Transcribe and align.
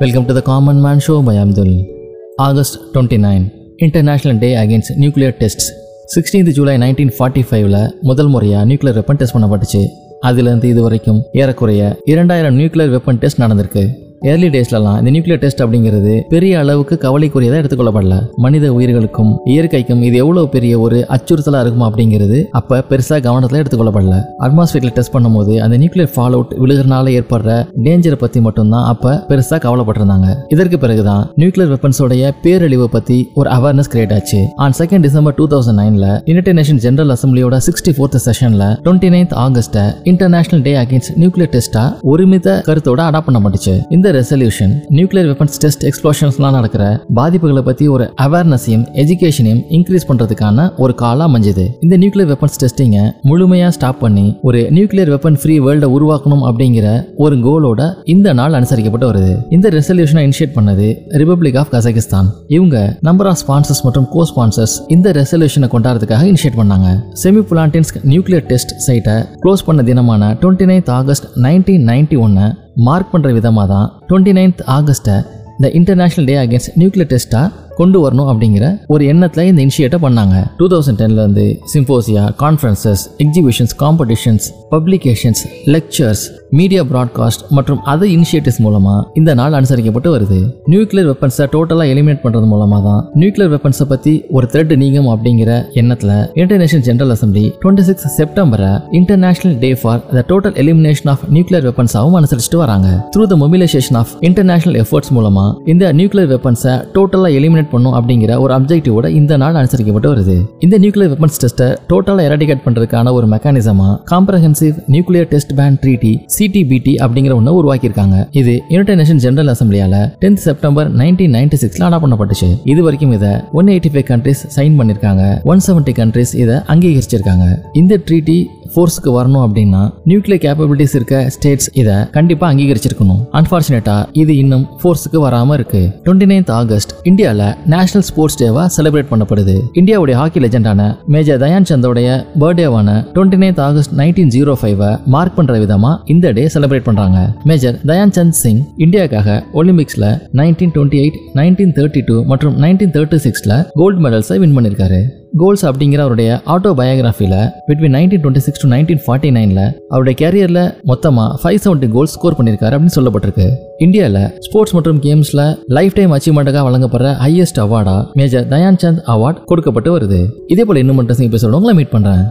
Welcome 0.00 0.24
to 0.24 0.32
the 0.34 0.40
common 0.40 0.80
man 0.80 1.00
show 1.06 1.24
by 1.24 1.36
Abdul 1.36 1.74
August 2.36 2.76
twenty 2.94 3.18
nine 3.24 3.44
international 3.76 4.38
day 4.38 4.54
against 4.54 4.92
nuclear 4.96 5.30
test 5.30 5.64
sixteenth 6.14 6.50
July 6.50 6.76
nineteen 6.76 7.12
forty 7.18 7.42
ஃபைவ்ல 7.50 7.90
முதல் 8.00 8.28
முறையாக 8.28 8.74
nuclear 8.74 8.98
weapon 8.98 9.16
test 9.16 9.36
பண்ணப்பட்டுச்சு. 9.36 9.82
அதுலேருந்து 10.26 10.64
இது 10.64 10.82
வரைக்கும் 10.82 11.22
ஏறக்குறைய 11.32 11.96
இரண்டாயிரம் 12.04 12.58
நியூக்ளியர் 12.58 12.98
வெப்பன் 12.98 13.18
டெஸ்ட் 13.18 13.40
நடந்திருக்கு. 13.40 13.84
ஏர்லி 14.30 14.48
டேஸ்லலாம் 14.54 14.98
இந்த 15.00 15.10
நியூக்ளியர் 15.14 15.40
டெஸ்ட் 15.42 15.62
அப்படிங்கிறது 15.64 16.12
பெரிய 16.32 16.58
அளவுக்கு 16.62 16.94
கவலைக்குரியதாக 17.04 17.60
எடுத்துக்கொள்ளப்படல. 17.62 18.16
மனித 18.44 18.66
உயிர்களுக்கும் 18.76 19.32
இயற்கைக்கும் 19.52 20.02
இது 20.08 20.16
எவ்வளோ 20.24 20.42
பெரிய 20.52 20.72
ஒரு 20.84 20.98
அச்சுறுத்தலாக 21.14 21.62
இருக்குமா 21.64 21.86
அப்படிங்கிறது 21.90 22.38
அப்போ 22.58 22.76
பெருசாக 22.90 23.20
கவனத்தில் 23.26 23.60
எடுத்துக்கொள்ளப்படல. 23.62 24.18
அட்மாஸ்பியரில் 24.46 24.94
டெஸ்ட் 24.98 25.14
பண்ணும்போது 25.14 25.54
அந்த 25.64 25.78
நியூக்ளியர் 25.82 26.12
ஃபால் 26.14 26.36
அவுட் 26.36 26.52
விழுகிறனால 26.62 27.14
ஏற்படுற 27.18 27.56
டேஞ்சரை 27.86 28.18
பற்றி 28.22 28.42
மட்டும்தான் 28.46 28.86
அப்போ 28.92 29.12
பெருசாக 29.30 29.60
கவலைப்பட்டிருந்தாங்க. 29.66 30.28
இதற்கு 30.56 30.78
பிறகுதான் 30.84 31.24
நியூக்ளியர் 31.42 31.72
வெப்பன்ஸோடைய 31.74 32.30
பேரழிவை 32.44 32.88
பற்றி 32.96 33.18
ஒரு 33.40 33.50
அவேர்னஸ் 33.56 33.92
கிரியேட் 33.94 34.14
ஆச்சு. 34.18 34.40
On 34.66 34.78
second 34.80 35.06
December 35.08 35.36
two 35.40 35.46
thousand 35.54 35.80
நைனில் 35.82 36.08
யுனைடெட் 36.30 36.58
நேஷன் 36.60 36.80
ஜெனரல் 36.86 37.14
அசம்பிளியோட 37.16 37.60
சிக்ஸ்டி 37.68 37.94
ஃபோர்த் 37.98 38.18
செஷனில் 38.28 38.66
டுவெண்ட்டி 38.86 39.12
நைன்த் 39.16 39.36
ஆகஸ்ட்டை 39.46 39.84
இன்டர்நேஷனல் 40.12 40.64
டே 40.68 40.74
அகேன்ஸ்ட் 40.84 41.12
நியூக்ளியர் 41.24 41.52
டெஸ்ட்டாக 41.56 42.10
ஒருமித்த 42.14 42.56
கருத்தோட 42.70 43.00
அடாப்ட் 43.10 43.28
பண்ணப்பட்டுச்சு. 43.28 43.76
இந்த 43.96 44.10
ரெசல்யூஷன் 44.18 44.72
நியூக்ளியர் 44.98 45.28
வெப்பன்ஸ் 45.30 45.58
டெஸ்ட் 45.64 45.84
எக்ஸ்ப்ளோஷன்ஸ்லாம் 45.88 46.56
நடக்கிற 46.58 46.84
பாதிப்புகளை 47.18 47.62
பற்றி 47.68 47.86
ஒரு 47.94 48.04
அவேர்னஸையும் 48.26 48.84
எஜுகேஷனையும் 49.02 49.62
இன்க்ரீஸ் 49.78 50.08
பண்ணுறதுக்கான 50.08 50.68
ஒரு 50.84 50.94
காலாக 51.02 51.28
அமைஞ்சது. 51.30 51.64
இந்த 51.84 51.96
நியூக்ளியர் 52.02 52.30
வெப்பன்ஸ் 52.32 52.60
டெஸ்டிங்கை 52.62 53.04
முழுமையாக 53.30 53.72
ஸ்டாப் 53.76 54.00
பண்ணி 54.04 54.26
ஒரு 54.48 54.60
நியூக்ளியர் 54.78 55.12
வெப்பன் 55.14 55.38
ஃப்ரீ 55.42 55.56
வேர்ல்டை 55.66 55.90
உருவாக்கணும் 55.96 56.44
அப்படிங்கிற 56.48 56.86
ஒரு 57.24 57.36
கோலோட 57.46 57.80
இந்த 58.14 58.28
நாள் 58.40 58.56
அனுசரிக்கப்பட்டு 58.60 59.10
வருது. 59.10 59.34
இந்த 59.56 59.68
ரெசல்யூஷனை 59.78 60.24
இனிஷியேட் 60.28 60.56
பண்ணது 60.58 60.88
ரிபப்ளிக் 61.22 61.58
ஆஃப் 61.62 61.72
கசகிஸ்தான் 61.74 62.30
இவங்க 62.56 62.76
நம்பர் 63.08 63.30
ஆஃப் 63.32 63.40
ஸ்பான்சர்ஸ் 63.44 63.82
மற்றும் 63.86 64.08
கோ 64.14 64.24
ஸ்பான்சர்ஸ் 64.32 64.76
இந்த 64.96 65.10
ரெசல்யூஷனை 65.20 65.70
கொண்டாடுறதுக்காக 65.74 66.26
இனிஷியேட் 66.32 66.58
பண்ணாங்க. 66.60 66.88
செமி 67.22 67.44
புலாண்டின்ஸ்க் 67.52 68.00
நியூக்ளியர் 68.12 68.46
டெஸ்ட் 68.52 68.74
சைட்டை 68.88 69.16
க்ளோஸ் 69.44 69.66
பண்ண 69.66 69.82
தினமான 69.90 70.32
twenty 70.42 70.68
ninth 70.72 70.92
August 70.98 71.26
nineteen 71.46 71.86
ninety 71.92 72.18
ஒன்னு 72.26 72.46
மார்க் 72.78 73.12
பண்ணுற 73.12 73.32
விதமாக 73.32 73.66
தான் 73.66 73.88
டுவெண்ட்டி 74.08 74.32
நைன்த் 74.32 74.62
ஆகஸ்ட்டை 74.68 75.16
இந்த 75.56 75.68
இன்டர்நேஷ்னல் 75.74 76.24
டே 76.24 76.36
அகேன்ஸ்ட் 76.36 76.72
நியூக்ளியர் 76.76 77.10
டெஸ்ட்டாக 77.10 77.48
கொண்டு 77.80 77.98
வரணும் 78.04 78.28
அப்படிங்கிற 78.32 78.64
ஒரு 78.94 79.02
எண்ணத்தில் 79.12 79.48
இந்த 79.50 79.60
இனிஷியேட்டை 79.66 80.00
பண்ணாங்க. 80.06 80.36
Two 80.58 80.68
thousand 80.72 81.00
டென்லேருந்து 81.02 81.46
symposia 81.72 82.24
conferences 82.42 83.02
exhibitions 83.24 83.74
competitions 83.82 84.46
publications 84.74 85.42
lectures 85.74 86.24
media 86.58 86.82
broadcast 86.92 87.42
மற்றும் 87.56 87.80
அதர் 87.92 88.10
இனிஷியேட்டிவ்ஸ் 88.16 88.60
மூலமா 88.64 88.94
இந்த 89.20 89.30
நாள் 89.40 89.56
அனுசரிக்கப்பட்டு 89.58 90.10
வருது. 90.14 90.38
நியூக்ளியர் 90.72 91.08
வெப்பன்ஸை 91.10 91.44
டோட்டலாக 91.54 91.92
எலிமினேட் 91.92 92.22
பண்ணுறது 92.24 92.48
மூலமாக 92.52 92.82
தான் 92.88 93.02
நியூக்ளியர் 93.20 93.52
வெப்பன்ஸை 93.54 93.86
பற்றி 93.92 94.12
ஒரு 94.36 94.46
த்ரெட் 94.52 94.74
நீங்கும் 94.82 95.08
அப்படிங்கிற 95.14 95.50
எண்ணத்தில் 95.80 96.12
International 96.42 96.84
General 96.88 97.14
Assembly 97.14 97.44
twenty 97.62 97.84
six 97.88 98.06
செப்டம்பரை 98.18 98.72
international 98.98 99.56
day 99.64 99.70
for 99.82 100.00
the 100.16 100.24
total 100.32 100.56
elimination 100.62 101.10
of 101.12 101.22
nuclear 101.36 101.66
வெப்பன்ஸாகவும் 101.68 102.18
அனுசரிச்சுட்டு 102.20 102.60
வராங்க. 102.64 102.88
Through 103.14 103.24
the 103.32 103.36
mobilization 103.44 103.98
of 104.00 104.12
international 104.28 104.78
efforts 104.82 105.12
மூலமா 105.18 105.46
இந்த 105.74 105.92
நியூக்ளியர் 106.00 106.30
வெப்பன்ஸை 106.34 106.74
டோட்டலாக 106.96 107.38
எலிமினேட் 107.40 107.61
பண்ணும் 107.70 107.94
அப்படிங்கிற 107.98 108.38
ஒரு 108.44 108.52
அப்ஜெக்டிவோட 108.58 109.06
இந்த 109.20 109.36
நாள் 109.42 109.58
அனுசரிக்கப்பட்டு 109.60 110.10
வருது. 110.12 110.36
இந்த 110.66 110.78
நியூக்ளியர் 110.84 111.12
வெப்பன்ஸ் 111.12 111.40
டெஸ்ட்டை 111.42 111.68
டோட்டலாக 111.90 112.26
எராடிகேட் 112.28 112.64
பண்ணுறதுக்கான 112.66 113.12
ஒரு 113.18 113.26
மெக்கானிசமா 113.34 113.88
comprehensive 114.12 114.76
nuclear 114.94 115.28
test 115.32 115.54
ban 115.60 115.78
treaty 115.82 116.12
CTBT 116.36 116.94
அப்படிங்கிற 117.04 117.34
ஒன்று 117.40 117.56
உருவாக்கியிருக்காங்க. 117.60 118.18
இது 118.40 118.54
யுனைடெட் 118.74 119.00
நேஷன் 119.02 119.22
ஜெனரல் 119.26 119.52
அசம்பிளியால 119.54 119.96
டென்த் 120.24 120.42
செப்டம்பர் 120.46 120.90
நைன்டீன் 121.02 121.34
நைன்டி 121.38 121.58
சிக்ஸ்ல 121.64 121.86
அடாப்ட் 121.88 122.06
பண்ணப்பட்டுச்சு. 122.06 122.50
இது 122.72 122.82
வரைக்கும் 122.82 123.12
இதை 123.18 123.32
one 123.60 123.70
eighty 123.74 123.92
five 123.94 124.06
countries 124.12 124.42
sign 124.56 124.78
பண்ணிருக்காங்க 124.80 125.24
ஒன் 125.52 125.62
செவன்டி 125.68 125.94
கண்ட்ரிஸ் 126.00 126.34
இதை 126.42 126.56
அங்கீகரிச்சிருக்காங்க. 126.74 127.46
இந்த 127.82 128.00
ட்ரீட்டி 128.06 128.38
ஃபோர்ஸ்க்கு 128.74 129.10
வரணும் 129.16 129.44
அப்படின்னா 129.46 129.82
நியூக்ளியர் 130.10 130.42
கேப்பபிலிட்டிஸ் 130.44 130.94
இருக்க 130.98 131.16
ஸ்டேட்ஸ் 131.34 131.68
இதை 131.80 131.96
கண்டிப்பா 132.16 132.46
அங்கீகரிச்சிருக்கணும். 132.52 133.22
அன்பார்ச்சுனேட்டா 133.38 133.96
இது 134.22 134.32
இன்னும் 134.42 134.64
ஃபோர்ஸுக்கு 134.80 135.20
வராம 135.26 135.58
இருக்கு. 135.58 135.82
டுவெண்ட்டி 136.06 136.28
நைன்த் 136.32 136.52
ஆகஸ்ட் 136.60 136.92
இந்தியாவில் 137.10 137.44
நேஷனல் 137.74 138.06
ஸ்போர்ட்ஸ் 138.10 138.38
டேவா 138.42 138.64
செலிப்ரேட் 138.76 139.10
பண்ணப்படுது. 139.12 139.56
இந்தியாவுடைய 139.80 140.16
ஹாக்கி 140.20 140.40
லெஜெண்டான 140.44 140.88
மேஜர் 141.16 141.40
தயான் 141.44 141.68
சந்தோடைய 141.72 142.08
பர்த்டேவான 142.42 142.96
twenty 143.16 143.40
ninth 143.44 143.62
August 143.68 143.94
nineteen 144.02 144.32
zero 144.36 144.54
five 144.62 144.84
mark 145.14 145.36
பண்ற 145.38 145.58
விதமா 145.64 145.92
இந்த 146.14 146.32
டே 146.38 146.46
செலிப்ரேட் 146.56 146.88
பண்றாங்க. 146.88 147.18
மேஜர் 147.50 147.78
தயான் 147.92 148.14
சந்த் 148.18 148.38
சிங் 148.42 148.62
இந்தியாக்காக 148.86 149.38
ஒலிம்பிக்ஸ்ல 149.60 150.04
nineteen 150.40 150.74
twenty 150.76 151.00
eight 151.04 151.18
nineteen 151.40 151.74
thirty 151.78 152.02
two 152.10 152.18
மற்றும் 152.32 152.56
நைன்டீன் 152.64 152.94
தேர்ட்டி 152.98 153.20
சிக்ஸ்ல 153.26 153.52
கோல்டு 153.80 154.00
மெடல்ஸை 154.06 154.38
வின் 154.44 154.56
பண்ணியிருக்காரு 154.58 155.00
கோல்ஸ் 155.40 155.66
அப்படிங்கிற 155.66 155.96
அவருடைய 155.96 156.40
ஆட்டோ 156.46 156.70
பயோகிராஃபியில் 156.78 157.50
between 157.68 157.94
nineteen 157.96 158.22
twenty 158.24 158.42
six 158.46 158.62
to 158.62 158.68
nineteen 158.68 159.02
forty 159.06 159.30
நைனில் 159.36 159.72
அவருடைய 159.88 160.14
கேரியரில் 160.22 160.74
மொத்தமாக 160.82 161.38
ஃபைவ் 161.42 161.58
செவன்ட்டி 161.64 161.88
கோல்ஸ் 161.90 162.12
ஸ்கோர் 162.12 162.36
பண்ணியிருக்காரு 162.38 162.74
அப்படின்னு 162.76 162.96
சொல்லப்பட்டிருக்கு. 162.96 163.46
இந்தியாவில் 163.78 164.38
ஸ்போர்ட்ஸ் 164.38 164.74
மற்றும் 164.74 165.00
கேம்ஸில் 165.00 165.44
லைஃப் 165.66 165.94
டைம் 165.94 166.12
அச்சீவ்மெண்ட்டுக்காக 166.12 166.66
வழங்கப்படுற 166.68 167.10
ஹையஸ்ட் 167.24 167.60
அவார்டாக 167.64 168.06
மேஜர் 168.12 168.48
தயான் 168.48 168.80
சந்த் 168.84 169.02
அவார்ட் 169.06 169.44
கொடுக்கப்பட்டு 169.44 169.98
வருது. 169.98 170.28
இதே 170.46 170.64
போல் 170.64 170.76
இன்னும் 170.76 170.96
மட்டும் 170.96 171.16
எபிசோட 171.16 171.74
மீட் 171.74 171.94
பண்ணுறேன் 171.96 172.24